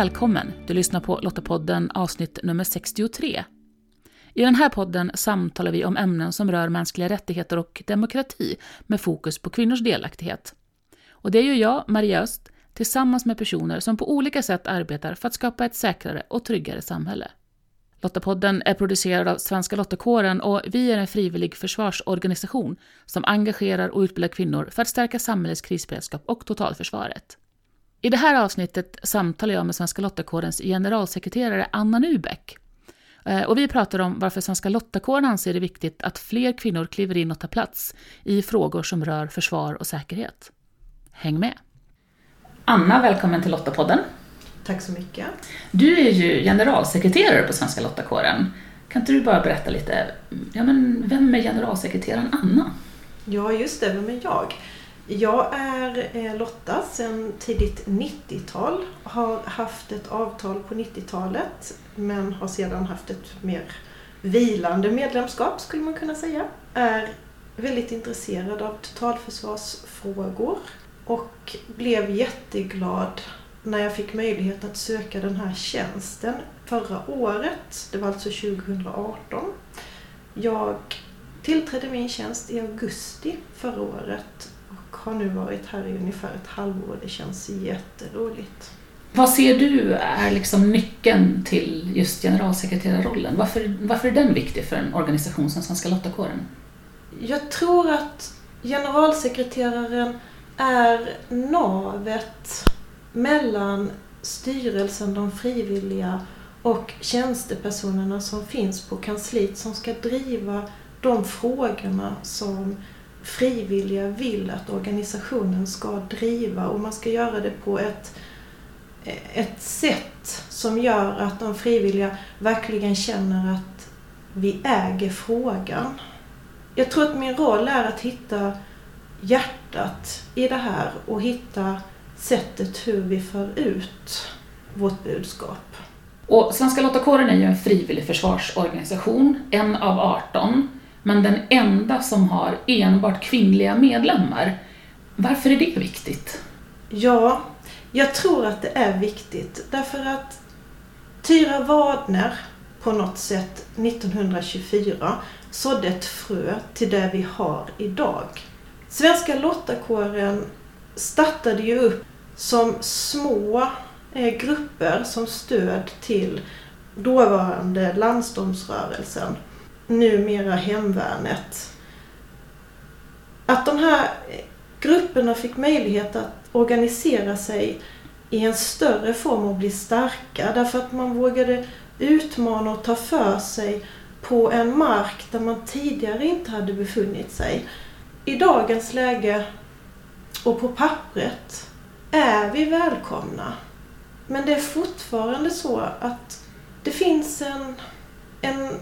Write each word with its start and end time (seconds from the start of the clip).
Välkommen! 0.00 0.52
Du 0.66 0.74
lyssnar 0.74 1.00
på 1.00 1.20
Lottapodden 1.22 1.90
avsnitt 1.90 2.38
nummer 2.42 2.64
63. 2.64 3.44
I 4.34 4.42
den 4.42 4.54
här 4.54 4.68
podden 4.68 5.10
samtalar 5.14 5.72
vi 5.72 5.84
om 5.84 5.96
ämnen 5.96 6.32
som 6.32 6.50
rör 6.50 6.68
mänskliga 6.68 7.08
rättigheter 7.08 7.56
och 7.56 7.82
demokrati 7.86 8.56
med 8.80 9.00
fokus 9.00 9.38
på 9.38 9.50
kvinnors 9.50 9.80
delaktighet. 9.80 10.54
Och 11.10 11.30
det 11.30 11.40
gör 11.40 11.54
jag, 11.54 11.84
Maria 11.88 12.20
Öst, 12.20 12.48
tillsammans 12.74 13.26
med 13.26 13.38
personer 13.38 13.80
som 13.80 13.96
på 13.96 14.12
olika 14.12 14.42
sätt 14.42 14.66
arbetar 14.66 15.14
för 15.14 15.28
att 15.28 15.34
skapa 15.34 15.64
ett 15.64 15.74
säkrare 15.74 16.22
och 16.28 16.44
tryggare 16.44 16.82
samhälle. 16.82 17.30
Lottapodden 18.02 18.62
är 18.66 18.74
producerad 18.74 19.28
av 19.28 19.36
Svenska 19.36 19.76
Lottakåren 19.76 20.40
och 20.40 20.62
vi 20.66 20.92
är 20.92 20.98
en 20.98 21.06
frivillig 21.06 21.56
försvarsorganisation 21.56 22.76
som 23.06 23.24
engagerar 23.24 23.88
och 23.88 24.00
utbildar 24.00 24.28
kvinnor 24.28 24.68
för 24.70 24.82
att 24.82 24.88
stärka 24.88 25.18
samhällets 25.18 25.60
krisberedskap 25.60 26.22
och 26.26 26.46
totalförsvaret. 26.46 27.36
I 28.02 28.10
det 28.10 28.16
här 28.16 28.34
avsnittet 28.34 28.96
samtalar 29.02 29.54
jag 29.54 29.66
med 29.66 29.74
Svenska 29.74 30.02
Lottakårens 30.02 30.58
generalsekreterare 30.58 31.66
Anna 31.70 31.98
Nubeck. 31.98 32.56
Eh, 33.24 33.42
och 33.42 33.58
vi 33.58 33.68
pratar 33.68 33.98
om 33.98 34.18
varför 34.18 34.40
Svenska 34.40 34.68
Lottakåren 34.68 35.24
anser 35.24 35.54
det 35.54 35.60
viktigt 35.60 36.02
att 36.02 36.18
fler 36.18 36.58
kvinnor 36.58 36.86
kliver 36.86 37.16
in 37.16 37.30
och 37.30 37.38
tar 37.38 37.48
plats 37.48 37.94
i 38.24 38.42
frågor 38.42 38.82
som 38.82 39.04
rör 39.04 39.26
försvar 39.26 39.74
och 39.74 39.86
säkerhet. 39.86 40.52
Häng 41.12 41.38
med! 41.38 41.54
Anna, 42.64 43.02
välkommen 43.02 43.42
till 43.42 43.50
Lottapodden. 43.50 43.98
Tack 44.64 44.82
så 44.82 44.92
mycket. 44.92 45.26
Du 45.70 45.98
är 45.98 46.10
ju 46.10 46.42
generalsekreterare 46.42 47.42
på 47.42 47.52
Svenska 47.52 47.80
Lottakåren. 47.80 48.52
Kan 48.88 49.02
inte 49.02 49.12
du 49.12 49.20
bara 49.20 49.40
berätta 49.40 49.70
lite, 49.70 50.06
ja 50.52 50.64
men 50.64 51.02
vem 51.06 51.34
är 51.34 51.42
generalsekreteraren 51.42 52.28
Anna? 52.42 52.70
Ja, 53.24 53.52
just 53.52 53.80
det, 53.80 53.92
vem 53.92 54.08
är 54.08 54.20
jag? 54.22 54.54
Jag 55.12 55.54
är 55.54 56.10
eh, 56.12 56.36
Lotta 56.36 56.82
sedan 56.92 57.32
tidigt 57.38 57.86
90-tal. 57.86 58.84
Har 59.02 59.38
haft 59.44 59.92
ett 59.92 60.08
avtal 60.08 60.62
på 60.68 60.74
90-talet 60.74 61.78
men 61.94 62.32
har 62.32 62.48
sedan 62.48 62.86
haft 62.86 63.10
ett 63.10 63.42
mer 63.42 63.72
vilande 64.20 64.90
medlemskap 64.90 65.60
skulle 65.60 65.82
man 65.82 65.94
kunna 65.94 66.14
säga. 66.14 66.44
Är 66.74 67.08
väldigt 67.56 67.92
intresserad 67.92 68.62
av 68.62 68.76
totalförsvarsfrågor 68.82 70.58
och 71.04 71.56
blev 71.66 72.10
jätteglad 72.10 73.20
när 73.62 73.78
jag 73.78 73.96
fick 73.96 74.14
möjlighet 74.14 74.64
att 74.64 74.76
söka 74.76 75.20
den 75.20 75.36
här 75.36 75.54
tjänsten 75.54 76.34
förra 76.66 77.02
året. 77.10 77.88
Det 77.92 77.98
var 77.98 78.08
alltså 78.08 78.30
2018. 78.30 79.52
Jag 80.34 80.76
tillträdde 81.42 81.90
min 81.90 82.08
tjänst 82.08 82.50
i 82.50 82.60
augusti 82.60 83.36
förra 83.54 83.82
året 83.82 84.50
har 85.00 85.14
nu 85.14 85.28
varit 85.28 85.66
här 85.66 85.86
i 85.86 85.96
ungefär 85.96 86.28
ett 86.28 86.46
halvår. 86.46 86.98
Det 87.02 87.08
känns 87.08 87.48
jätteroligt. 87.48 88.70
Vad 89.12 89.28
ser 89.28 89.58
du 89.58 89.92
är 89.92 90.30
liksom 90.30 90.70
nyckeln 90.70 91.44
till 91.44 91.92
just 91.94 92.22
generalsekreterarrollen? 92.22 93.36
Varför, 93.36 93.76
varför 93.80 94.08
är 94.08 94.12
den 94.12 94.34
viktig 94.34 94.64
för 94.64 94.76
en 94.76 94.94
organisation 94.94 95.50
som 95.50 95.62
Svenska 95.62 95.88
Lottakåren? 95.88 96.46
Jag 97.20 97.50
tror 97.50 97.90
att 97.90 98.34
generalsekreteraren 98.62 100.18
är 100.56 101.10
navet 101.28 102.64
mellan 103.12 103.90
styrelsen, 104.22 105.14
de 105.14 105.32
frivilliga 105.32 106.26
och 106.62 106.92
tjänstepersonerna 107.00 108.20
som 108.20 108.46
finns 108.46 108.80
på 108.80 108.96
kansliet 108.96 109.58
som 109.58 109.74
ska 109.74 109.92
driva 109.92 110.62
de 111.00 111.24
frågorna 111.24 112.16
som 112.22 112.76
frivilliga 113.22 114.08
vill 114.08 114.50
att 114.50 114.70
organisationen 114.70 115.66
ska 115.66 116.00
driva 116.10 116.68
och 116.68 116.80
man 116.80 116.92
ska 116.92 117.10
göra 117.10 117.40
det 117.40 117.52
på 117.64 117.78
ett, 117.78 118.14
ett 119.34 119.62
sätt 119.62 120.44
som 120.48 120.78
gör 120.78 121.18
att 121.18 121.40
de 121.40 121.54
frivilliga 121.54 122.16
verkligen 122.38 122.94
känner 122.94 123.54
att 123.54 123.90
vi 124.32 124.60
äger 124.64 125.10
frågan. 125.10 126.00
Jag 126.74 126.90
tror 126.90 127.04
att 127.04 127.18
min 127.18 127.36
roll 127.36 127.68
är 127.68 127.84
att 127.84 128.00
hitta 128.00 128.52
hjärtat 129.20 130.22
i 130.34 130.48
det 130.48 130.54
här 130.54 130.90
och 131.06 131.22
hitta 131.22 131.76
sättet 132.16 132.88
hur 132.88 133.00
vi 133.00 133.20
för 133.20 133.58
ut 133.58 134.26
vårt 134.74 135.04
budskap. 135.04 135.76
Och 136.26 136.54
Svenska 136.54 136.82
Lottakåren 136.82 137.28
är 137.28 137.36
ju 137.36 137.44
en 137.44 137.56
frivillig 137.56 138.04
försvarsorganisation, 138.04 139.42
en 139.50 139.76
av 139.76 139.98
18 139.98 140.79
men 141.02 141.22
den 141.22 141.38
enda 141.50 142.02
som 142.02 142.28
har 142.28 142.58
enbart 142.66 143.22
kvinnliga 143.22 143.74
medlemmar. 143.74 144.58
Varför 145.16 145.50
är 145.50 145.56
det 145.56 145.78
viktigt? 145.78 146.42
Ja, 146.88 147.40
jag 147.92 148.14
tror 148.14 148.46
att 148.46 148.62
det 148.62 148.72
är 148.74 148.98
viktigt 148.98 149.66
därför 149.70 149.98
att 149.98 150.40
Tyra 151.22 151.60
Wadner 151.60 152.34
på 152.82 152.92
något 152.92 153.18
sätt 153.18 153.66
1924 153.76 155.14
sådde 155.50 155.88
ett 155.88 156.04
frö 156.04 156.54
till 156.74 156.90
det 156.90 157.10
vi 157.12 157.26
har 157.32 157.64
idag. 157.78 158.24
Svenska 158.88 159.34
Lottakåren 159.34 160.44
startade 160.94 161.62
ju 161.62 161.78
upp 161.78 162.04
som 162.36 162.74
små 162.80 163.68
eh, 164.12 164.34
grupper 164.38 165.04
som 165.04 165.26
stöd 165.26 165.90
till 166.00 166.40
dåvarande 166.94 167.92
Landsdomsrörelsen 167.92 169.36
numera 169.90 170.54
hemvärnet. 170.54 171.72
Att 173.46 173.66
de 173.66 173.78
här 173.78 174.10
grupperna 174.80 175.34
fick 175.34 175.56
möjlighet 175.56 176.16
att 176.16 176.48
organisera 176.52 177.36
sig 177.36 177.80
i 178.30 178.44
en 178.44 178.54
större 178.54 179.14
form 179.14 179.44
och 179.44 179.54
bli 179.54 179.70
starka 179.70 180.52
därför 180.54 180.78
att 180.78 180.92
man 180.92 181.14
vågade 181.14 181.66
utmana 181.98 182.70
och 182.70 182.82
ta 182.82 182.94
för 182.94 183.38
sig 183.38 183.86
på 184.22 184.52
en 184.52 184.78
mark 184.78 185.26
där 185.30 185.40
man 185.40 185.64
tidigare 185.66 186.26
inte 186.26 186.50
hade 186.50 186.72
befunnit 186.72 187.32
sig. 187.32 187.66
I 188.24 188.36
dagens 188.36 188.94
läge 188.94 189.44
och 190.44 190.60
på 190.60 190.68
pappret 190.68 191.70
är 192.10 192.50
vi 192.50 192.64
välkomna. 192.64 193.52
Men 194.26 194.46
det 194.46 194.54
är 194.54 194.60
fortfarande 194.60 195.50
så 195.50 195.80
att 196.00 196.44
det 196.84 196.90
finns 196.90 197.42
en, 197.42 197.74
en 198.40 198.80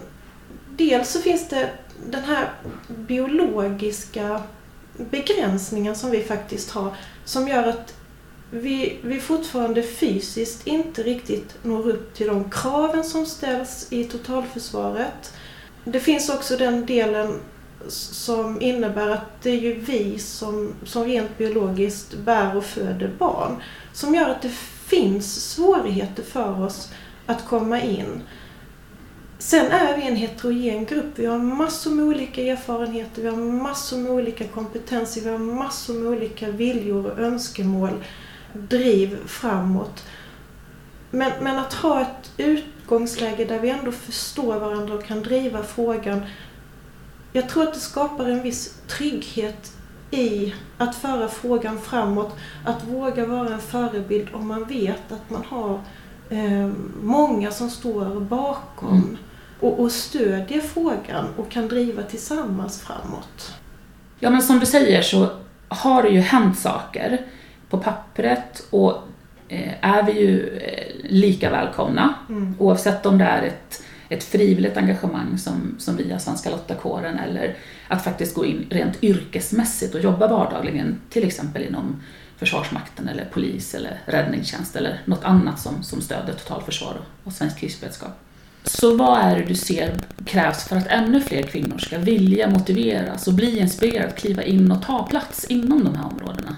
dels 0.79 1.09
så 1.09 1.21
finns 1.21 1.49
det 1.49 1.69
den 2.11 2.23
här 2.23 2.51
biologiska 2.87 4.43
begränsningen 4.97 5.95
som 5.95 6.11
vi 6.11 6.23
faktiskt 6.23 6.71
har 6.71 6.95
som 7.25 7.47
gör 7.47 7.67
att 7.67 7.93
vi, 8.51 8.97
vi 9.03 9.19
fortfarande 9.19 9.83
fysiskt 9.83 10.67
inte 10.67 11.03
riktigt 11.03 11.55
når 11.63 11.89
upp 11.89 12.13
till 12.13 12.27
de 12.27 12.49
kraven 12.51 13.03
som 13.03 13.25
ställs 13.25 13.87
i 13.89 14.03
totalförsvaret. 14.03 15.33
Det 15.83 15.99
finns 15.99 16.29
också 16.29 16.57
den 16.57 16.85
delen 16.85 17.39
som 17.87 18.61
innebär 18.61 19.09
att 19.09 19.41
det 19.41 19.49
är 19.49 19.59
ju 19.59 19.73
vi 19.73 20.19
som, 20.19 20.73
som 20.85 21.03
rent 21.03 21.37
biologiskt 21.37 22.13
bär 22.13 22.57
och 22.57 22.65
föder 22.65 23.11
barn 23.17 23.63
som 23.93 24.15
gör 24.15 24.29
att 24.29 24.41
det 24.41 24.53
finns 24.87 25.51
svårigheter 25.51 26.23
för 26.23 26.63
oss 26.63 26.91
att 27.25 27.47
komma 27.47 27.81
in. 27.81 28.21
Sen 29.41 29.71
är 29.71 29.97
vi 29.97 30.07
en 30.07 30.15
heterogen 30.15 30.85
grupp. 30.85 31.05
Vi 31.15 31.25
har 31.25 31.37
massor 31.37 31.91
med 31.91 32.05
olika 32.05 32.41
erfarenheter, 32.41 33.21
vi 33.21 33.27
har 33.27 33.37
massor 33.37 33.97
med 33.97 34.11
olika 34.11 34.47
kompetenser, 34.47 35.21
vi 35.21 35.29
har 35.29 35.37
massor 35.37 35.93
med 35.93 36.07
olika 36.07 36.51
viljor 36.51 37.05
och 37.05 37.19
önskemål, 37.19 38.03
driv 38.53 39.27
framåt. 39.27 40.05
Men, 41.11 41.31
men 41.41 41.57
att 41.57 41.73
ha 41.73 42.01
ett 42.01 42.31
utgångsläge 42.37 43.45
där 43.45 43.59
vi 43.59 43.69
ändå 43.69 43.91
förstår 43.91 44.59
varandra 44.59 44.93
och 44.93 45.05
kan 45.05 45.23
driva 45.23 45.63
frågan. 45.63 46.21
Jag 47.33 47.49
tror 47.49 47.63
att 47.63 47.73
det 47.73 47.79
skapar 47.79 48.25
en 48.25 48.43
viss 48.43 48.81
trygghet 48.87 49.73
i 50.11 50.53
att 50.77 50.95
föra 50.95 51.27
frågan 51.27 51.81
framåt. 51.81 52.35
Att 52.65 52.83
våga 52.87 53.25
vara 53.25 53.53
en 53.53 53.61
förebild 53.61 54.27
om 54.33 54.47
man 54.47 54.65
vet 54.65 55.11
att 55.11 55.29
man 55.29 55.43
har 55.43 55.81
eh, 56.29 56.71
många 57.01 57.51
som 57.51 57.69
står 57.69 58.19
bakom. 58.19 58.97
Mm 58.97 59.17
och, 59.59 59.79
och 59.79 59.91
stödjer 59.91 60.61
frågan 60.61 61.33
och 61.37 61.51
kan 61.51 61.67
driva 61.67 62.03
tillsammans 62.03 62.81
framåt. 62.81 63.53
Ja, 64.19 64.29
men 64.29 64.41
som 64.41 64.59
du 64.59 64.65
säger 64.65 65.01
så 65.01 65.27
har 65.67 66.03
det 66.03 66.09
ju 66.09 66.19
hänt 66.19 66.59
saker 66.59 67.21
på 67.69 67.77
pappret 67.77 68.67
och 68.69 68.97
eh, 69.47 69.73
är 69.81 70.03
vi 70.03 70.11
ju 70.11 70.57
eh, 70.57 71.09
lika 71.09 71.49
välkomna 71.49 72.13
mm. 72.29 72.55
oavsett 72.59 73.05
om 73.05 73.17
det 73.17 73.23
är 73.23 73.43
ett, 73.43 73.83
ett 74.09 74.23
frivilligt 74.23 74.77
engagemang 74.77 75.37
som, 75.37 75.75
som 75.79 75.97
via 75.97 76.19
Svenska 76.19 76.49
Lottakåren 76.49 77.19
eller 77.19 77.55
att 77.87 78.03
faktiskt 78.03 78.35
gå 78.35 78.45
in 78.45 78.67
rent 78.69 79.03
yrkesmässigt 79.03 79.95
och 79.95 80.01
jobba 80.01 80.27
vardagligen 80.27 81.01
till 81.09 81.27
exempel 81.27 81.63
inom 81.63 82.01
Försvarsmakten 82.37 83.09
eller 83.09 83.25
polis 83.25 83.75
eller 83.75 84.01
räddningstjänst 84.05 84.75
eller 84.75 85.01
något 85.05 85.23
annat 85.23 85.59
som, 85.59 85.83
som 85.83 86.01
stöder 86.01 86.33
totalförsvar 86.33 86.93
och, 86.93 87.27
och 87.27 87.33
svensk 87.33 87.57
krisberedskap. 87.57 88.28
Så 88.63 88.95
vad 88.95 89.19
är 89.19 89.35
det 89.35 89.45
du 89.45 89.55
ser 89.55 89.99
krävs 90.25 90.63
för 90.63 90.75
att 90.75 90.87
ännu 90.87 91.21
fler 91.21 91.43
kvinnor 91.43 91.77
ska 91.77 91.97
vilja 91.97 92.49
motiveras 92.49 93.27
och 93.27 93.33
bli 93.33 93.59
inspirerade 93.59 94.07
att 94.07 94.19
kliva 94.19 94.43
in 94.43 94.71
och 94.71 94.81
ta 94.81 95.03
plats 95.03 95.45
inom 95.45 95.83
de 95.83 95.95
här 95.95 96.05
områdena? 96.05 96.55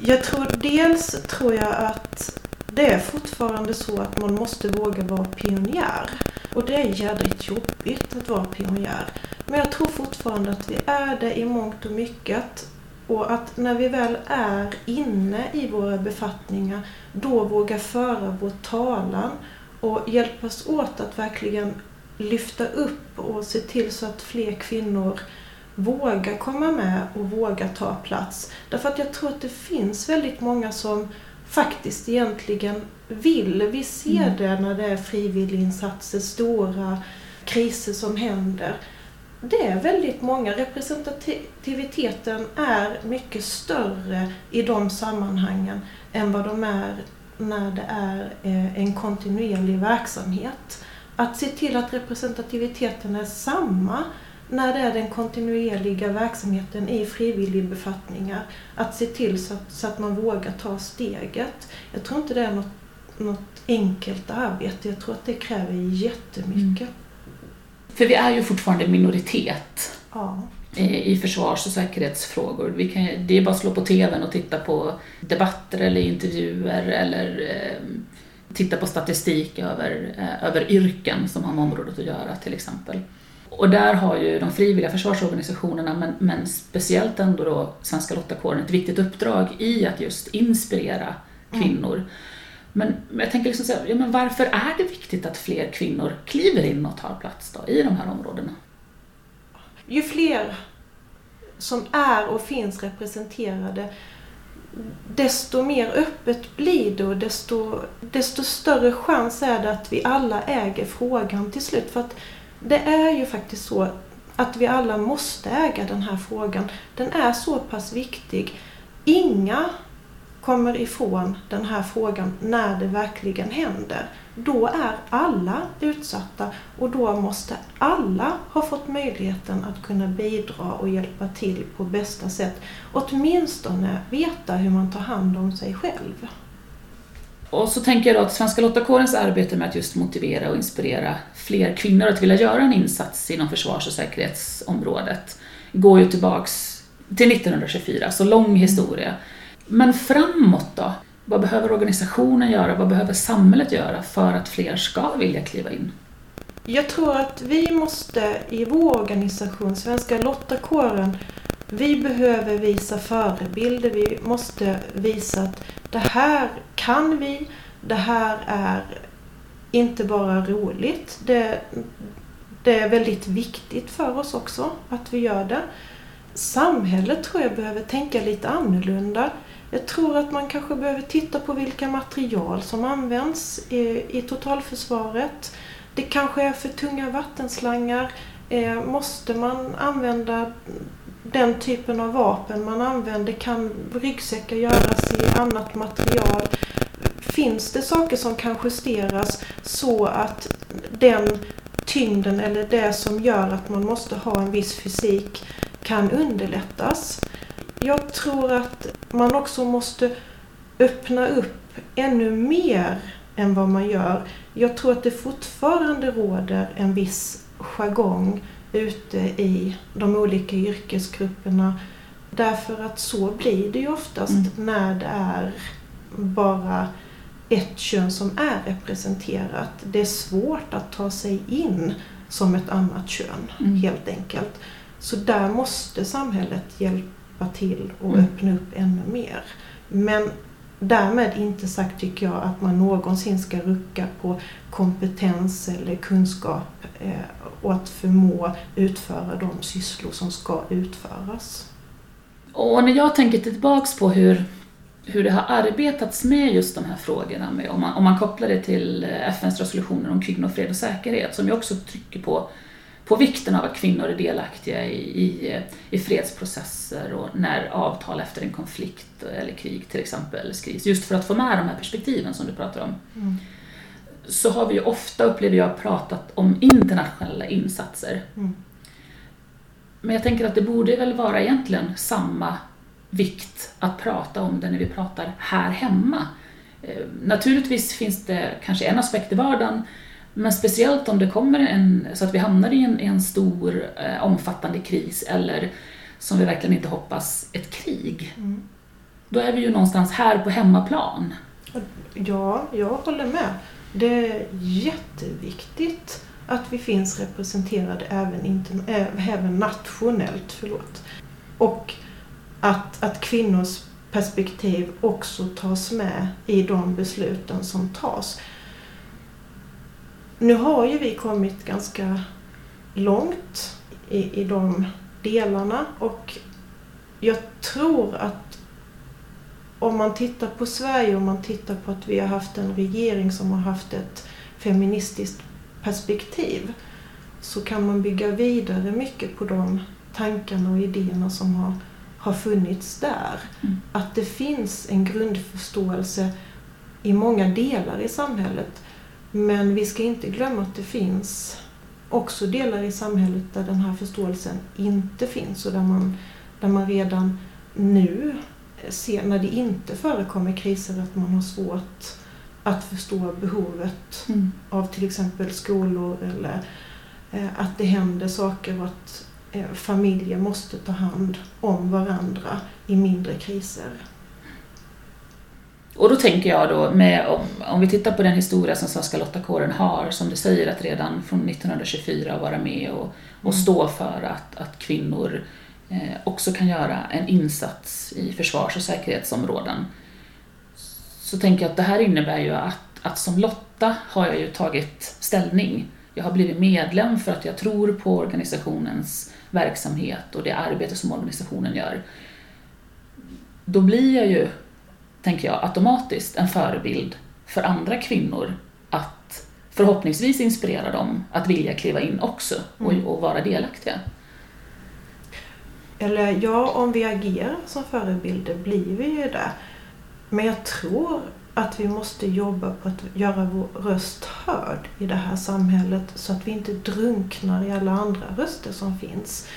Jag 0.00 0.22
tror 0.22 0.46
dels 0.62 1.22
tror 1.22 1.54
jag 1.54 1.74
att 1.74 2.38
det 2.66 2.92
är 2.92 2.98
fortfarande 2.98 3.74
så 3.74 4.00
att 4.00 4.20
man 4.20 4.34
måste 4.34 4.68
våga 4.68 5.02
vara 5.02 5.24
pionjär. 5.24 6.10
Och 6.54 6.66
det 6.66 6.74
är 6.74 6.94
jädrigt 6.94 7.48
jobbigt 7.48 8.16
att 8.16 8.28
vara 8.28 8.44
pionjär. 8.44 9.06
Men 9.46 9.58
jag 9.58 9.72
tror 9.72 9.86
fortfarande 9.86 10.50
att 10.50 10.70
vi 10.70 10.76
är 10.86 11.20
det 11.20 11.38
i 11.38 11.44
mångt 11.44 11.86
och 11.86 11.92
mycket. 11.92 12.68
Och 13.06 13.32
att 13.32 13.56
när 13.56 13.74
vi 13.74 13.88
väl 13.88 14.16
är 14.26 14.74
inne 14.86 15.44
i 15.52 15.68
våra 15.68 15.98
befattningar, 15.98 16.80
då 17.12 17.44
våga 17.44 17.78
föra 17.78 18.36
vår 18.40 18.52
talan 18.62 19.30
och 19.80 20.08
hjälpas 20.08 20.66
åt 20.66 21.00
att 21.00 21.18
verkligen 21.18 21.74
lyfta 22.18 22.66
upp 22.66 23.18
och 23.18 23.44
se 23.44 23.60
till 23.60 23.90
så 23.90 24.06
att 24.06 24.22
fler 24.22 24.52
kvinnor 24.52 25.20
vågar 25.74 26.38
komma 26.38 26.72
med 26.72 27.06
och 27.14 27.30
vågar 27.30 27.68
ta 27.68 27.94
plats. 27.94 28.52
Därför 28.70 28.88
att 28.88 28.98
jag 28.98 29.12
tror 29.12 29.28
att 29.28 29.40
det 29.40 29.48
finns 29.48 30.08
väldigt 30.08 30.40
många 30.40 30.72
som 30.72 31.08
faktiskt 31.46 32.08
egentligen 32.08 32.80
vill. 33.08 33.68
Vi 33.72 33.84
ser 33.84 34.22
mm. 34.22 34.36
det 34.36 34.60
när 34.60 34.74
det 34.74 34.86
är 34.86 34.96
frivilliginsatser, 34.96 36.18
stora 36.18 36.98
kriser 37.44 37.92
som 37.92 38.16
händer. 38.16 38.76
Det 39.40 39.66
är 39.66 39.80
väldigt 39.80 40.22
många. 40.22 40.56
Representativiteten 40.56 42.46
är 42.56 42.98
mycket 43.04 43.44
större 43.44 44.32
i 44.50 44.62
de 44.62 44.90
sammanhangen 44.90 45.80
än 46.12 46.32
vad 46.32 46.44
de 46.44 46.64
är 46.64 46.96
när 47.40 47.70
det 47.70 47.84
är 47.88 48.34
eh, 48.42 48.78
en 48.78 48.94
kontinuerlig 48.94 49.78
verksamhet. 49.78 50.84
Att 51.16 51.36
se 51.36 51.46
till 51.46 51.76
att 51.76 51.94
representativiteten 51.94 53.16
är 53.16 53.24
samma 53.24 54.04
när 54.48 54.72
det 54.74 54.78
är 54.78 54.94
den 54.94 55.10
kontinuerliga 55.10 56.12
verksamheten 56.12 56.88
i 56.88 57.06
frivilligbefattningar, 57.06 58.46
att 58.74 58.96
se 58.96 59.06
till 59.06 59.44
så 59.44 59.54
att, 59.54 59.72
så 59.72 59.86
att 59.86 59.98
man 59.98 60.14
vågar 60.14 60.52
ta 60.62 60.78
steget. 60.78 61.68
Jag 61.92 62.04
tror 62.04 62.20
inte 62.20 62.34
det 62.34 62.44
är 62.44 62.52
något, 62.52 62.66
något 63.18 63.62
enkelt 63.68 64.30
arbete. 64.30 64.88
Jag 64.88 65.00
tror 65.00 65.14
att 65.14 65.26
det 65.26 65.34
kräver 65.34 65.72
jättemycket. 65.72 66.80
Mm. 66.80 66.94
För 67.88 68.06
vi 68.06 68.14
är 68.14 68.30
ju 68.30 68.42
fortfarande 68.42 68.88
minoritet 68.88 70.00
ja. 70.12 70.42
I, 70.76 71.16
försvars 71.16 71.66
och 71.66 71.72
säkerhetsfrågor. 71.72 72.72
Vi 72.76 72.88
kan, 72.88 73.08
det 73.26 73.38
är 73.38 73.42
bara 73.42 73.54
att 73.54 73.60
slå 73.60 73.70
på 73.70 73.80
TVn 73.80 74.22
och 74.22 74.32
titta 74.32 74.58
på 74.58 74.92
debatter 75.20 75.78
eller 75.78 76.00
intervjuer 76.00 76.82
eller 76.82 77.40
eh, 77.40 77.88
titta 78.54 78.76
på 78.76 78.86
statistik 78.86 79.58
över, 79.58 80.14
eh, 80.18 80.48
över 80.48 80.72
yrken 80.72 81.28
som 81.28 81.44
har 81.44 81.52
med 81.52 81.64
området 81.64 81.98
att 81.98 82.04
göra 82.04 82.36
till 82.42 82.54
exempel. 82.54 83.00
Och 83.48 83.70
där 83.70 83.94
har 83.94 84.16
ju 84.16 84.38
de 84.38 84.52
frivilliga 84.52 84.90
försvarsorganisationerna, 84.90 85.94
men, 85.94 86.14
men 86.18 86.46
speciellt 86.46 87.20
ändå 87.20 87.44
då 87.44 87.74
Svenska 87.82 88.14
Lottakåren, 88.14 88.64
ett 88.64 88.70
viktigt 88.70 88.98
uppdrag 88.98 89.48
i 89.58 89.86
att 89.86 90.00
just 90.00 90.28
inspirera 90.28 91.14
mm. 91.52 91.62
kvinnor. 91.62 91.94
Mm. 91.94 92.06
Men 92.72 92.94
jag 93.18 93.30
tänker 93.30 93.48
liksom 93.48 93.66
så 93.66 93.72
här, 93.72 93.86
ja, 93.88 93.94
men 93.94 94.10
varför 94.10 94.44
är 94.44 94.74
det 94.78 94.84
viktigt 94.84 95.26
att 95.26 95.36
fler 95.36 95.70
kvinnor 95.72 96.12
kliver 96.24 96.62
in 96.62 96.86
och 96.86 96.96
tar 96.96 97.16
plats 97.20 97.52
då, 97.52 97.72
i 97.72 97.82
de 97.82 97.96
här 97.96 98.10
områdena? 98.10 98.50
Ju 99.90 100.02
fler 100.02 100.54
som 101.58 101.86
är 101.92 102.26
och 102.26 102.40
finns 102.40 102.82
representerade, 102.82 103.94
desto 105.14 105.62
mer 105.62 105.92
öppet 105.94 106.56
blir 106.56 106.96
det 106.96 107.04
och 107.04 107.16
desto, 107.16 107.78
desto 108.00 108.42
större 108.42 108.92
chans 108.92 109.42
är 109.42 109.62
det 109.62 109.70
att 109.70 109.92
vi 109.92 110.04
alla 110.04 110.42
äger 110.42 110.84
frågan 110.84 111.50
till 111.50 111.62
slut. 111.64 111.90
För 111.90 112.00
att 112.00 112.16
det 112.60 112.78
är 112.78 113.10
ju 113.10 113.26
faktiskt 113.26 113.64
så 113.64 113.88
att 114.36 114.56
vi 114.56 114.66
alla 114.66 114.98
måste 114.98 115.50
äga 115.50 115.84
den 115.84 116.02
här 116.02 116.16
frågan. 116.16 116.70
Den 116.96 117.12
är 117.12 117.32
så 117.32 117.58
pass 117.58 117.92
viktig. 117.92 118.60
Inga 119.04 119.64
kommer 120.40 120.80
ifrån 120.80 121.38
den 121.48 121.64
här 121.64 121.82
frågan 121.82 122.32
när 122.40 122.80
det 122.80 122.86
verkligen 122.86 123.50
händer. 123.50 124.06
Då 124.34 124.66
är 124.66 124.96
alla 125.10 125.62
utsatta 125.80 126.50
och 126.78 126.90
då 126.90 127.16
måste 127.16 127.56
alla 127.78 128.32
ha 128.48 128.62
fått 128.62 128.88
möjligheten 128.88 129.64
att 129.64 129.82
kunna 129.82 130.06
bidra 130.06 130.72
och 130.72 130.88
hjälpa 130.88 131.28
till 131.28 131.64
på 131.76 131.84
bästa 131.84 132.28
sätt. 132.28 132.60
Åtminstone 132.92 133.98
veta 134.10 134.56
hur 134.56 134.70
man 134.70 134.92
tar 134.92 135.00
hand 135.00 135.36
om 135.36 135.52
sig 135.52 135.74
själv. 135.74 136.28
Och 137.50 137.68
så 137.68 137.80
tänker 137.80 138.14
jag 138.14 138.22
då 138.22 138.26
att 138.26 138.32
Svenska 138.32 138.60
Lottakårens 138.60 139.14
arbete 139.14 139.56
med 139.56 139.68
att 139.68 139.74
just 139.74 139.96
motivera 139.96 140.50
och 140.50 140.56
inspirera 140.56 141.14
fler 141.34 141.76
kvinnor 141.76 142.06
att 142.08 142.22
vilja 142.22 142.40
göra 142.40 142.62
en 142.62 142.72
insats 142.72 143.30
inom 143.30 143.48
försvars 143.48 143.86
och 143.86 143.92
säkerhetsområdet 143.92 145.38
går 145.72 146.00
ju 146.00 146.06
tillbaks 146.10 146.82
till 147.16 147.32
1924, 147.32 148.10
så 148.10 148.24
lång 148.24 148.56
historia. 148.56 149.14
Men 149.70 149.94
framåt 149.94 150.66
då? 150.74 150.92
Vad 151.24 151.40
behöver 151.40 151.72
organisationen 151.72 152.50
göra? 152.50 152.74
Vad 152.74 152.88
behöver 152.88 153.12
samhället 153.12 153.72
göra 153.72 154.02
för 154.02 154.32
att 154.32 154.48
fler 154.48 154.76
ska 154.76 155.14
vilja 155.16 155.44
kliva 155.44 155.70
in? 155.70 155.92
Jag 156.64 156.88
tror 156.88 157.16
att 157.16 157.42
vi 157.42 157.70
måste 157.70 158.36
i 158.48 158.64
vår 158.64 159.00
organisation, 159.00 159.76
Svenska 159.76 160.18
Lottakåren, 160.18 161.16
vi 161.72 161.96
behöver 161.96 162.58
visa 162.58 162.98
förebilder. 162.98 163.90
Vi 163.90 164.18
måste 164.22 164.76
visa 164.92 165.42
att 165.42 165.64
det 165.90 165.98
här 165.98 166.48
kan 166.74 167.18
vi. 167.18 167.48
Det 167.80 167.94
här 167.94 168.38
är 168.46 168.84
inte 169.70 170.04
bara 170.04 170.46
roligt. 170.46 171.20
Det, 171.26 171.60
det 172.64 172.78
är 172.78 172.88
väldigt 172.88 173.28
viktigt 173.28 173.90
för 173.90 174.18
oss 174.18 174.34
också 174.34 174.70
att 174.88 175.12
vi 175.12 175.18
gör 175.18 175.44
det. 175.44 175.60
Samhället 176.34 177.22
tror 177.22 177.42
jag 177.42 177.56
behöver 177.56 177.82
tänka 177.82 178.20
lite 178.20 178.48
annorlunda. 178.48 179.30
Jag 179.70 179.86
tror 179.86 180.16
att 180.16 180.32
man 180.32 180.48
kanske 180.48 180.74
behöver 180.74 181.02
titta 181.02 181.40
på 181.40 181.52
vilka 181.52 181.88
material 181.88 182.62
som 182.62 182.84
används 182.84 183.60
i, 183.68 184.18
i 184.18 184.22
totalförsvaret. 184.22 185.56
Det 185.94 186.02
kanske 186.02 186.42
är 186.42 186.52
för 186.52 186.68
tunga 186.68 187.10
vattenslangar. 187.10 188.12
Eh, 188.48 188.84
måste 188.84 189.34
man 189.34 189.74
använda 189.74 190.52
den 191.22 191.54
typen 191.60 192.00
av 192.00 192.12
vapen 192.12 192.64
man 192.64 192.80
använder? 192.80 193.32
Kan 193.32 193.72
ryggsäckar 193.94 194.56
göras 194.56 195.12
i 195.12 195.38
annat 195.38 195.74
material? 195.74 196.42
Finns 197.20 197.72
det 197.72 197.82
saker 197.82 198.16
som 198.16 198.34
kan 198.34 198.56
justeras 198.64 199.42
så 199.62 200.06
att 200.06 200.56
den 200.90 201.38
tyngden 201.84 202.40
eller 202.40 202.66
det 202.66 202.92
som 202.92 203.20
gör 203.20 203.48
att 203.48 203.68
man 203.68 203.84
måste 203.84 204.16
ha 204.16 204.40
en 204.40 204.50
viss 204.50 204.74
fysik 204.74 205.44
kan 205.82 206.10
underlättas? 206.10 207.20
Jag 207.82 208.12
tror 208.12 208.52
att 208.52 208.86
man 209.10 209.34
också 209.34 209.64
måste 209.64 210.16
öppna 210.78 211.28
upp 211.28 211.74
ännu 211.94 212.30
mer 212.30 212.98
än 213.36 213.54
vad 213.54 213.68
man 213.68 213.90
gör. 213.90 214.22
Jag 214.54 214.76
tror 214.76 214.92
att 214.92 215.02
det 215.02 215.10
fortfarande 215.10 216.10
råder 216.10 216.70
en 216.76 216.94
viss 216.94 217.44
jargong 217.58 218.44
ute 218.72 219.18
i 219.18 219.76
de 219.94 220.16
olika 220.16 220.56
yrkesgrupperna. 220.56 221.74
Därför 222.30 222.84
att 222.84 222.98
så 222.98 223.30
blir 223.30 223.72
det 223.72 223.78
ju 223.78 223.88
oftast 223.88 224.32
mm. 224.32 224.66
när 224.66 224.94
det 224.94 225.06
är 225.06 225.52
bara 226.16 226.88
ett 227.48 227.78
kön 227.78 228.10
som 228.10 228.38
är 228.38 228.70
representerat. 228.70 229.70
Det 229.84 230.00
är 230.00 230.04
svårt 230.04 230.74
att 230.74 230.92
ta 230.92 231.10
sig 231.10 231.40
in 231.48 231.94
som 232.28 232.54
ett 232.54 232.70
annat 232.70 233.08
kön 233.08 233.50
mm. 233.60 233.76
helt 233.76 234.08
enkelt. 234.08 234.60
Så 234.98 235.16
där 235.16 235.48
måste 235.48 236.04
samhället 236.04 236.64
hjälpa 236.78 237.19
till 237.48 237.92
och 238.00 238.14
mm. 238.14 238.24
öppna 238.24 238.54
upp 238.54 238.68
ännu 238.74 239.02
mer. 239.12 239.42
Men 239.88 240.30
därmed 240.78 241.32
inte 241.36 241.68
sagt 241.68 242.00
tycker 242.00 242.26
jag 242.26 242.42
att 242.42 242.60
man 242.60 242.78
någonsin 242.78 243.38
ska 243.38 243.58
rucka 243.58 244.06
på 244.20 244.40
kompetens 244.70 245.68
eller 245.68 245.96
kunskap 245.96 246.86
eh, 247.00 247.10
och 247.62 247.72
att 247.72 247.88
förmå 247.88 248.50
utföra 248.76 249.36
de 249.40 249.50
sysslor 249.60 250.10
som 250.12 250.30
ska 250.30 250.62
utföras. 250.68 251.70
Och 252.52 252.84
när 252.84 252.94
jag 252.94 253.14
tänker 253.14 253.38
tillbaks 253.38 253.98
på 253.98 254.08
hur, 254.08 254.44
hur 255.04 255.24
det 255.24 255.30
har 255.30 255.44
arbetats 255.48 256.24
med 256.24 256.54
just 256.54 256.74
de 256.74 256.84
här 256.84 256.96
frågorna, 256.96 257.50
med, 257.50 257.70
om, 257.70 257.80
man, 257.80 257.92
om 257.92 258.04
man 258.04 258.18
kopplar 258.18 258.48
det 258.48 258.62
till 258.62 259.04
FNs 259.04 259.60
resolutioner 259.60 260.10
om 260.10 260.22
kvinnor, 260.22 260.48
fred 260.48 260.70
och 260.70 260.76
säkerhet, 260.76 261.34
som 261.34 261.46
ju 261.46 261.52
också 261.52 261.74
trycker 261.74 262.22
på, 262.22 262.48
på 263.10 263.16
vikten 263.16 263.54
av 263.54 263.64
att 263.64 263.76
kvinnor 263.76 264.06
är 264.06 264.16
delaktiga 264.16 264.84
i, 264.84 265.22
i, 265.22 265.60
i 265.90 265.98
fredsprocesser 265.98 267.12
och 267.12 267.28
när 267.32 267.68
avtal 267.72 268.20
efter 268.20 268.42
en 268.42 268.50
konflikt 268.50 269.22
eller 269.22 269.52
krig 269.52 269.88
till 269.88 270.00
exempel 270.00 270.54
skrivs, 270.54 270.86
just 270.86 271.04
för 271.04 271.14
att 271.14 271.26
få 271.26 271.34
med 271.34 271.58
de 271.58 271.68
här 271.68 271.76
perspektiven 271.76 272.34
som 272.34 272.46
du 272.46 272.52
pratar 272.52 272.80
om. 272.80 272.94
Mm 273.16 273.38
så 274.30 274.50
har 274.50 274.66
vi 274.66 274.74
ju 274.74 274.80
ofta, 274.80 275.24
upplever 275.24 275.56
jag, 275.56 275.78
pratat 275.78 276.32
om 276.34 276.56
internationella 276.60 277.46
insatser. 277.46 278.22
Mm. 278.36 278.56
Men 280.00 280.14
jag 280.14 280.22
tänker 280.22 280.46
att 280.46 280.54
det 280.54 280.62
borde 280.62 280.96
väl 280.96 281.12
vara 281.12 281.40
egentligen 281.40 281.92
samma 281.96 282.58
vikt 283.10 283.74
att 283.78 283.98
prata 283.98 284.42
om 284.42 284.60
det 284.60 284.70
när 284.70 284.78
vi 284.78 284.86
pratar 284.86 285.32
här 285.38 285.70
hemma. 285.70 286.26
Eh, 286.82 287.06
naturligtvis 287.22 287.92
finns 287.92 288.26
det 288.26 288.50
kanske 288.64 288.84
en 288.84 288.98
aspekt 288.98 289.32
i 289.32 289.34
vardagen, 289.34 289.82
men 290.40 290.52
speciellt 290.52 291.08
om 291.08 291.18
det 291.18 291.26
kommer 291.26 291.58
en, 291.58 292.08
så 292.14 292.24
att 292.24 292.34
vi 292.34 292.38
hamnar 292.38 292.70
i 292.70 292.84
en, 292.84 293.00
en 293.00 293.22
stor 293.22 293.84
eh, 293.96 294.24
omfattande 294.24 294.78
kris 294.78 295.22
eller 295.22 295.70
som 296.18 296.38
vi 296.38 296.44
verkligen 296.44 296.76
inte 296.76 296.88
hoppas, 296.88 297.48
ett 297.52 297.70
krig. 297.70 298.34
Mm. 298.36 298.62
Då 299.28 299.40
är 299.40 299.52
vi 299.52 299.60
ju 299.60 299.70
någonstans 299.70 300.12
här 300.12 300.38
på 300.38 300.50
hemmaplan. 300.50 301.34
Ja, 302.14 302.68
jag 302.72 302.88
håller 302.88 303.26
med. 303.26 303.54
Det 303.92 304.26
är 304.26 304.46
jätteviktigt 304.60 306.24
att 306.46 306.62
vi 306.70 306.78
finns 306.78 307.20
representerade 307.20 308.04
även, 308.04 308.46
interna- 308.46 308.88
äh, 308.88 309.28
även 309.28 309.58
nationellt. 309.58 310.52
Förlåt. 310.52 311.04
Och 311.58 311.94
att, 312.60 313.02
att 313.02 313.20
kvinnors 313.20 313.80
perspektiv 314.12 314.92
också 315.00 315.46
tas 315.56 315.92
med 315.92 316.28
i 316.46 316.62
de 316.62 316.94
besluten 316.94 317.64
som 317.64 317.88
tas. 317.88 318.40
Nu 320.42 320.54
har 320.54 320.86
ju 320.86 320.98
vi 320.98 321.14
kommit 321.14 321.64
ganska 321.64 322.20
långt 322.94 323.78
i, 324.08 324.40
i 324.40 324.44
de 324.44 324.86
delarna 325.22 325.86
och 325.98 326.38
jag 327.20 327.36
tror 327.60 328.14
att 328.14 328.58
om 329.78 329.96
man 329.96 330.14
tittar 330.14 330.46
på 330.46 330.66
Sverige, 330.66 331.16
om 331.16 331.24
man 331.24 331.42
tittar 331.42 331.74
på 331.74 331.90
att 331.90 332.08
vi 332.08 332.18
har 332.18 332.26
haft 332.26 332.58
en 332.58 332.74
regering 332.74 333.32
som 333.32 333.50
har 333.50 333.58
haft 333.58 333.92
ett 333.92 334.28
feministiskt 334.58 335.42
perspektiv 335.82 336.72
så 337.40 337.60
kan 337.60 337.86
man 337.86 338.02
bygga 338.02 338.28
vidare 338.28 338.92
mycket 338.92 339.36
på 339.36 339.44
de 339.44 339.80
tankarna 340.14 340.70
och 340.70 340.78
idéerna 340.78 341.30
som 341.30 341.54
har, 341.54 341.74
har 342.18 342.32
funnits 342.32 343.00
där. 343.00 343.40
Mm. 343.60 343.80
Att 343.92 344.14
det 344.14 344.24
finns 344.24 344.90
en 344.90 345.04
grundförståelse 345.04 346.30
i 347.02 347.12
många 347.12 347.48
delar 347.48 347.98
i 347.98 348.08
samhället. 348.08 348.82
Men 349.32 349.74
vi 349.74 349.86
ska 349.86 350.02
inte 350.02 350.30
glömma 350.30 350.62
att 350.62 350.74
det 350.74 350.82
finns 350.82 351.56
också 352.08 352.46
delar 352.46 352.82
i 352.82 352.92
samhället 352.92 353.44
där 353.52 353.64
den 353.64 353.74
här 353.74 353.94
förståelsen 353.94 354.56
inte 354.76 355.26
finns 355.26 355.66
och 355.66 355.72
där 355.72 355.82
man, 355.82 356.16
där 356.60 356.68
man 356.68 356.86
redan 356.86 357.38
nu 357.74 358.34
ser 358.88 359.24
när 359.24 359.38
det 359.38 359.46
inte 359.48 359.96
förekommer 359.96 360.56
kriser 360.56 361.02
att 361.02 361.16
man 361.16 361.34
har 361.34 361.42
svårt 361.42 362.04
att 362.62 362.84
förstå 362.84 363.32
behovet 363.40 364.26
mm. 364.28 364.52
av 364.70 364.86
till 364.86 365.04
exempel 365.04 365.50
skolor 365.50 366.16
eller 366.22 366.64
eh, 367.32 367.48
att 367.56 367.78
det 367.78 367.84
händer 367.84 368.28
saker 368.28 368.80
och 368.80 368.86
att 368.86 369.26
eh, 369.52 369.72
familjer 369.72 370.38
måste 370.38 370.78
ta 370.78 370.92
hand 370.92 371.38
om 371.60 371.90
varandra 371.90 372.60
i 372.86 372.96
mindre 372.96 373.34
kriser. 373.34 373.90
Och 375.96 376.08
då 376.08 376.16
tänker 376.16 376.50
jag 376.50 376.68
då, 376.68 376.90
med, 376.90 377.26
om, 377.26 377.40
om 377.66 377.80
vi 377.80 377.88
tittar 377.88 378.12
på 378.12 378.22
den 378.22 378.32
historia 378.32 378.76
som 378.76 378.88
Svenska 378.88 379.18
Lottakåren 379.18 379.72
har, 379.72 380.10
som 380.10 380.30
du 380.30 380.36
säger 380.36 380.72
att 380.72 380.82
redan 380.82 381.22
från 381.22 381.48
1924 381.48 382.38
vara 382.38 382.58
med 382.58 382.90
och, 382.90 383.14
och 383.42 383.52
mm. 383.52 383.62
stå 383.62 383.88
för 383.88 384.22
att, 384.22 384.56
att 384.60 384.78
kvinnor 384.78 385.44
eh, 385.88 386.16
också 386.24 386.52
kan 386.52 386.68
göra 386.68 386.98
en 387.10 387.28
insats 387.28 388.12
i 388.12 388.32
försvars 388.32 388.76
och 388.76 388.82
säkerhetsområden. 388.82 389.86
Så 391.20 391.38
tänker 391.38 391.62
jag 391.64 391.70
att 391.70 391.76
det 391.76 391.82
här 391.82 391.98
innebär 391.98 392.38
ju 392.38 392.54
att, 392.54 392.78
att 393.02 393.18
som 393.18 393.38
Lotta 393.38 393.96
har 394.08 394.26
jag 394.26 394.40
ju 394.40 394.50
tagit 394.50 395.16
ställning. 395.20 395.86
Jag 396.14 396.24
har 396.24 396.32
blivit 396.32 396.58
medlem 396.58 397.18
för 397.18 397.32
att 397.32 397.44
jag 397.44 397.56
tror 397.56 397.92
på 397.92 398.18
organisationens 398.18 399.32
verksamhet 399.50 400.34
och 400.34 400.42
det 400.42 400.52
arbete 400.52 400.96
som 400.96 401.12
organisationen 401.12 401.74
gör. 401.74 402.02
Då 403.64 403.80
blir 403.80 404.16
jag 404.16 404.26
ju 404.26 404.48
tänker 405.22 405.48
jag, 405.48 405.64
automatiskt 405.64 406.36
en 406.36 406.48
förebild 406.48 407.16
för 407.46 407.62
andra 407.62 407.96
kvinnor 407.96 408.54
att 408.90 409.46
förhoppningsvis 409.70 410.40
inspirera 410.40 410.92
dem 410.92 411.24
att 411.32 411.46
vilja 411.46 411.74
kliva 411.74 412.00
in 412.00 412.20
också 412.20 412.54
och, 412.78 412.92
mm. 412.92 413.06
och 413.06 413.20
vara 413.20 413.40
delaktiga. 413.40 414.00
Eller 415.98 416.38
ja, 416.42 416.70
om 416.70 416.92
vi 416.92 417.04
agerar 417.04 417.56
som 417.66 417.84
förebilder 417.84 418.54
blir 418.54 418.96
vi 418.96 419.04
ju 419.04 419.22
det. 419.22 419.50
Men 420.28 420.46
jag 420.46 420.64
tror 420.64 421.20
att 421.54 421.80
vi 421.80 421.88
måste 421.88 422.26
jobba 422.26 422.74
på 422.82 422.88
att 422.88 423.04
göra 423.14 423.44
vår 423.52 423.80
röst 423.80 424.24
hörd 424.24 424.88
i 424.98 425.06
det 425.06 425.14
här 425.14 425.36
samhället 425.36 426.12
så 426.14 426.32
att 426.32 426.46
vi 426.46 426.50
inte 426.50 426.72
drunknar 426.72 427.64
i 427.64 427.72
alla 427.72 427.92
andra 427.92 428.26
röster 428.36 428.72
som 428.72 428.98
finns. 428.98 429.48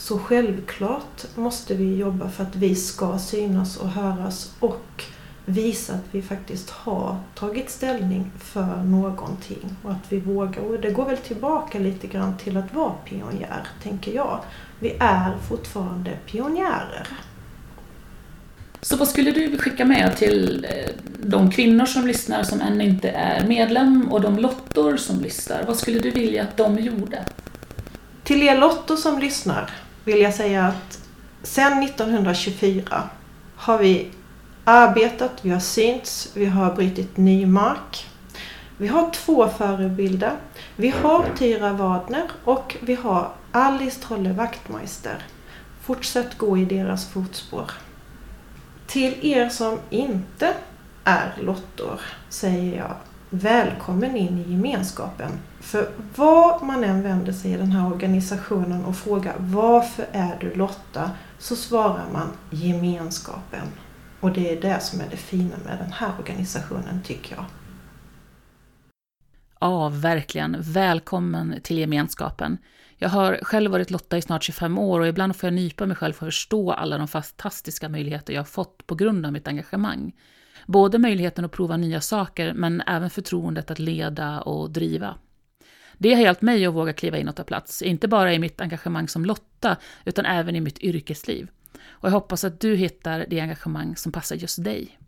Så 0.00 0.18
självklart 0.18 1.36
måste 1.36 1.74
vi 1.74 1.96
jobba 1.96 2.28
för 2.28 2.42
att 2.42 2.56
vi 2.56 2.74
ska 2.74 3.18
synas 3.18 3.76
och 3.76 3.88
höras 3.88 4.52
och 4.60 5.04
visa 5.44 5.94
att 5.94 6.04
vi 6.10 6.22
faktiskt 6.22 6.70
har 6.70 7.16
tagit 7.34 7.70
ställning 7.70 8.30
för 8.38 8.82
någonting 8.84 9.76
och 9.82 9.90
att 9.90 10.12
vi 10.12 10.20
vågar. 10.20 10.62
Och 10.62 10.80
det 10.80 10.90
går 10.90 11.04
väl 11.04 11.16
tillbaka 11.16 11.78
lite 11.78 12.06
grann 12.06 12.36
till 12.36 12.56
att 12.56 12.74
vara 12.74 12.92
pionjär, 13.04 13.68
tänker 13.82 14.12
jag. 14.12 14.40
Vi 14.78 14.96
är 15.00 15.36
fortfarande 15.48 16.10
pionjärer. 16.26 17.08
Så 18.80 18.96
vad 18.96 19.08
skulle 19.08 19.30
du 19.30 19.58
skicka 19.58 19.84
med 19.84 20.16
till 20.16 20.66
eh, 20.70 20.90
de 21.22 21.50
kvinnor 21.50 21.86
som 21.86 22.06
lyssnar 22.06 22.42
som 22.42 22.60
ännu 22.60 22.84
inte 22.84 23.10
är 23.10 23.46
medlem 23.46 24.12
och 24.12 24.20
de 24.20 24.38
lottor 24.38 24.96
som 24.96 25.20
lyssnar? 25.20 25.64
Vad 25.66 25.76
skulle 25.76 25.98
du 25.98 26.10
vilja 26.10 26.42
att 26.42 26.56
de 26.56 26.78
gjorde? 26.78 27.24
Till 28.24 28.42
er 28.42 28.58
lottor 28.58 28.96
som 28.96 29.18
lyssnar 29.18 29.70
vill 30.04 30.20
jag 30.20 30.34
säga 30.34 30.66
att 30.66 30.98
sedan 31.42 31.82
1924 31.82 33.02
har 33.56 33.78
vi 33.78 34.10
arbetat, 34.64 35.30
vi 35.42 35.50
har 35.50 35.60
synts, 35.60 36.30
vi 36.34 36.46
har 36.46 36.74
brutit 36.74 37.16
ny 37.16 37.46
mark. 37.46 38.06
Vi 38.76 38.88
har 38.88 39.10
två 39.10 39.48
förebilder. 39.48 40.32
Vi 40.76 40.88
har 40.88 41.26
Tyra 41.38 41.72
Wadner 41.72 42.30
och 42.44 42.76
vi 42.80 42.94
har 42.94 43.32
Alice 43.52 44.00
Trolle 44.00 44.32
Wachtmeister. 44.32 45.22
Fortsätt 45.82 46.38
gå 46.38 46.58
i 46.58 46.64
deras 46.64 47.08
fotspår. 47.08 47.70
Till 48.86 49.14
er 49.22 49.48
som 49.48 49.78
inte 49.90 50.54
är 51.04 51.34
lottor 51.40 52.00
säger 52.28 52.76
jag 52.76 52.94
välkommen 53.30 54.16
in 54.16 54.38
i 54.38 54.52
gemenskapen. 54.52 55.30
För 55.60 55.90
var 56.16 56.64
man 56.64 56.84
än 56.84 57.02
vänder 57.02 57.32
sig 57.32 57.52
i 57.52 57.56
den 57.56 57.72
här 57.72 57.92
organisationen 57.92 58.84
och 58.84 58.96
frågar 58.96 59.34
varför 59.38 60.06
är 60.12 60.38
du 60.40 60.54
Lotta? 60.54 61.10
Så 61.38 61.56
svarar 61.56 62.06
man 62.12 62.28
gemenskapen. 62.50 63.66
Och 64.20 64.32
det 64.32 64.52
är 64.52 64.60
det 64.60 64.80
som 64.80 65.00
är 65.00 65.06
det 65.10 65.16
fina 65.16 65.56
med 65.64 65.78
den 65.78 65.92
här 65.92 66.12
organisationen, 66.18 67.02
tycker 67.04 67.36
jag. 67.36 67.44
Ja, 69.60 69.88
verkligen. 69.88 70.56
Välkommen 70.60 71.54
till 71.62 71.78
gemenskapen. 71.78 72.58
Jag 72.96 73.08
har 73.08 73.38
själv 73.42 73.70
varit 73.70 73.90
Lotta 73.90 74.18
i 74.18 74.22
snart 74.22 74.42
25 74.42 74.78
år 74.78 75.00
och 75.00 75.08
ibland 75.08 75.36
får 75.36 75.46
jag 75.46 75.54
nypa 75.54 75.86
mig 75.86 75.96
själv 75.96 76.12
för 76.12 76.26
att 76.26 76.34
förstå 76.34 76.72
alla 76.72 76.98
de 76.98 77.08
fantastiska 77.08 77.88
möjligheter 77.88 78.32
jag 78.32 78.40
har 78.40 78.46
fått 78.46 78.86
på 78.86 78.94
grund 78.94 79.26
av 79.26 79.32
mitt 79.32 79.48
engagemang. 79.48 80.12
Både 80.66 80.98
möjligheten 80.98 81.44
att 81.44 81.52
prova 81.52 81.76
nya 81.76 82.00
saker, 82.00 82.52
men 82.54 82.82
även 82.86 83.10
förtroendet 83.10 83.70
att 83.70 83.78
leda 83.78 84.40
och 84.40 84.70
driva. 84.70 85.14
Det 85.98 86.14
har 86.14 86.20
hjälpt 86.20 86.42
mig 86.42 86.66
att 86.66 86.74
våga 86.74 86.92
kliva 86.92 87.18
in 87.18 87.28
och 87.28 87.36
ta 87.36 87.44
plats, 87.44 87.82
inte 87.82 88.08
bara 88.08 88.34
i 88.34 88.38
mitt 88.38 88.60
engagemang 88.60 89.08
som 89.08 89.24
Lotta, 89.24 89.76
utan 90.04 90.26
även 90.26 90.56
i 90.56 90.60
mitt 90.60 90.78
yrkesliv. 90.78 91.50
Och 91.88 92.08
jag 92.08 92.12
hoppas 92.12 92.44
att 92.44 92.60
du 92.60 92.76
hittar 92.76 93.26
det 93.30 93.40
engagemang 93.40 93.96
som 93.96 94.12
passar 94.12 94.36
just 94.36 94.64
dig. 94.64 94.98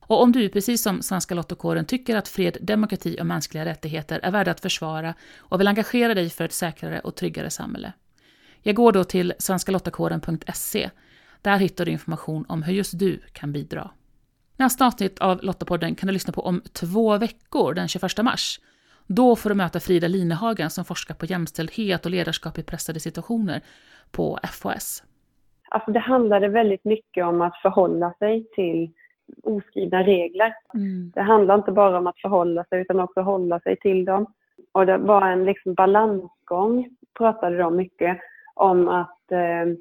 Och 0.00 0.22
om 0.22 0.32
du, 0.32 0.48
precis 0.48 0.82
som 0.82 1.02
Svenska 1.02 1.34
Lottokåren, 1.34 1.84
tycker 1.84 2.16
att 2.16 2.28
fred, 2.28 2.58
demokrati 2.60 3.16
och 3.20 3.26
mänskliga 3.26 3.64
rättigheter 3.64 4.20
är 4.22 4.30
värda 4.30 4.50
att 4.50 4.60
försvara 4.60 5.14
och 5.38 5.60
vill 5.60 5.68
engagera 5.68 6.14
dig 6.14 6.30
för 6.30 6.44
ett 6.44 6.52
säkrare 6.52 7.00
och 7.00 7.16
tryggare 7.16 7.50
samhälle. 7.50 7.92
Jag 8.62 8.74
går 8.74 8.92
då 8.92 9.04
till 9.04 9.34
svenskalottakåren.se. 9.38 10.90
Där 11.42 11.58
hittar 11.58 11.84
du 11.84 11.92
information 11.92 12.44
om 12.48 12.62
hur 12.62 12.72
just 12.72 12.98
du 12.98 13.20
kan 13.32 13.52
bidra. 13.52 13.90
Nästa 14.60 14.86
avsnitt 14.86 15.18
av 15.18 15.42
Lottapodden 15.42 15.94
kan 15.94 16.06
du 16.06 16.12
lyssna 16.12 16.32
på 16.32 16.40
om 16.40 16.60
två 16.80 17.18
veckor, 17.18 17.74
den 17.74 17.88
21 17.88 18.02
mars. 18.22 18.60
Då 19.06 19.36
får 19.36 19.50
du 19.50 19.56
möta 19.56 19.80
Frida 19.80 20.08
Linehagen 20.08 20.70
som 20.70 20.84
forskar 20.84 21.14
på 21.14 21.26
jämställdhet 21.26 22.04
och 22.04 22.10
ledarskap 22.10 22.58
i 22.58 22.62
pressade 22.62 23.00
situationer 23.00 23.60
på 24.10 24.38
FHS. 24.42 25.02
Alltså 25.70 25.90
det 25.90 25.98
handlade 25.98 26.48
väldigt 26.48 26.84
mycket 26.84 27.24
om 27.24 27.42
att 27.42 27.62
förhålla 27.62 28.14
sig 28.18 28.46
till 28.54 28.90
oskrivna 29.42 30.02
regler. 30.02 30.54
Mm. 30.74 31.10
Det 31.14 31.22
handlar 31.22 31.54
inte 31.54 31.72
bara 31.72 31.98
om 31.98 32.06
att 32.06 32.20
förhålla 32.20 32.64
sig 32.64 32.80
utan 32.80 33.00
också 33.00 33.20
hålla 33.20 33.60
sig 33.60 33.76
till 33.76 34.04
dem. 34.04 34.26
Och 34.72 34.86
det 34.86 34.98
var 34.98 35.26
en 35.26 35.44
liksom 35.44 35.74
balansgång, 35.74 36.88
pratade 37.18 37.58
de 37.58 37.76
mycket 37.76 38.18
om 38.54 38.88
att 38.88 39.32
eh, 39.32 39.74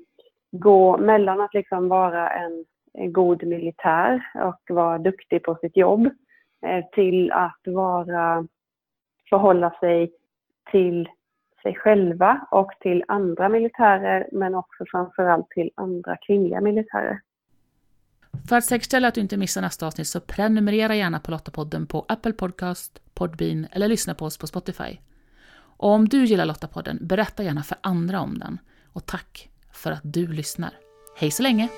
gå 0.51 0.97
mellan 0.97 1.41
att 1.41 1.53
liksom 1.53 1.89
vara 1.89 2.29
en, 2.29 2.51
en, 2.51 2.65
Eh, 2.93 3.07
god 3.07 3.43
militär 3.43 4.21
och 4.35 4.75
vara 4.75 4.97
duktig 4.97 5.43
på 5.43 5.55
sitt 5.61 5.77
jobb 5.77 6.05
eh, 6.65 6.85
till 6.91 7.31
att 7.31 7.61
vara, 7.65 8.47
förhålla 9.29 9.75
sig 9.79 10.11
till 10.71 11.09
sig 11.63 11.75
själva 11.75 12.47
och 12.51 12.71
till 12.79 13.03
andra 13.07 13.49
militärer 13.49 14.27
men 14.31 14.55
också 14.55 14.85
framförallt 14.91 15.49
till 15.49 15.71
andra 15.75 16.17
kvinnliga 16.17 16.61
militärer. 16.61 17.19
För 18.49 18.57
att 18.57 18.65
säkerställa 18.65 19.07
att 19.07 19.15
du 19.15 19.21
inte 19.21 19.37
missar 19.37 19.61
nästa 19.61 19.87
avsnitt 19.87 20.07
så 20.07 20.19
prenumerera 20.19 20.95
gärna 20.95 21.19
på 21.19 21.31
Lottapodden 21.31 21.87
på 21.87 22.05
Apple 22.07 22.33
Podcast, 22.33 23.01
Podbean 23.13 23.67
eller 23.71 23.87
lyssna 23.87 24.13
på 24.13 24.25
oss 24.25 24.37
på 24.37 24.47
Spotify. 24.47 24.97
Och 25.77 25.89
om 25.89 26.09
du 26.09 26.25
gillar 26.25 26.45
Lottapodden, 26.45 26.97
berätta 27.01 27.43
gärna 27.43 27.63
för 27.63 27.77
andra 27.81 28.21
om 28.21 28.39
den. 28.39 28.57
Och 28.93 29.05
tack 29.05 29.49
för 29.73 29.91
att 29.91 30.01
du 30.03 30.27
lyssnar. 30.27 30.71
Hej 31.19 31.31
så 31.31 31.43
länge! 31.43 31.69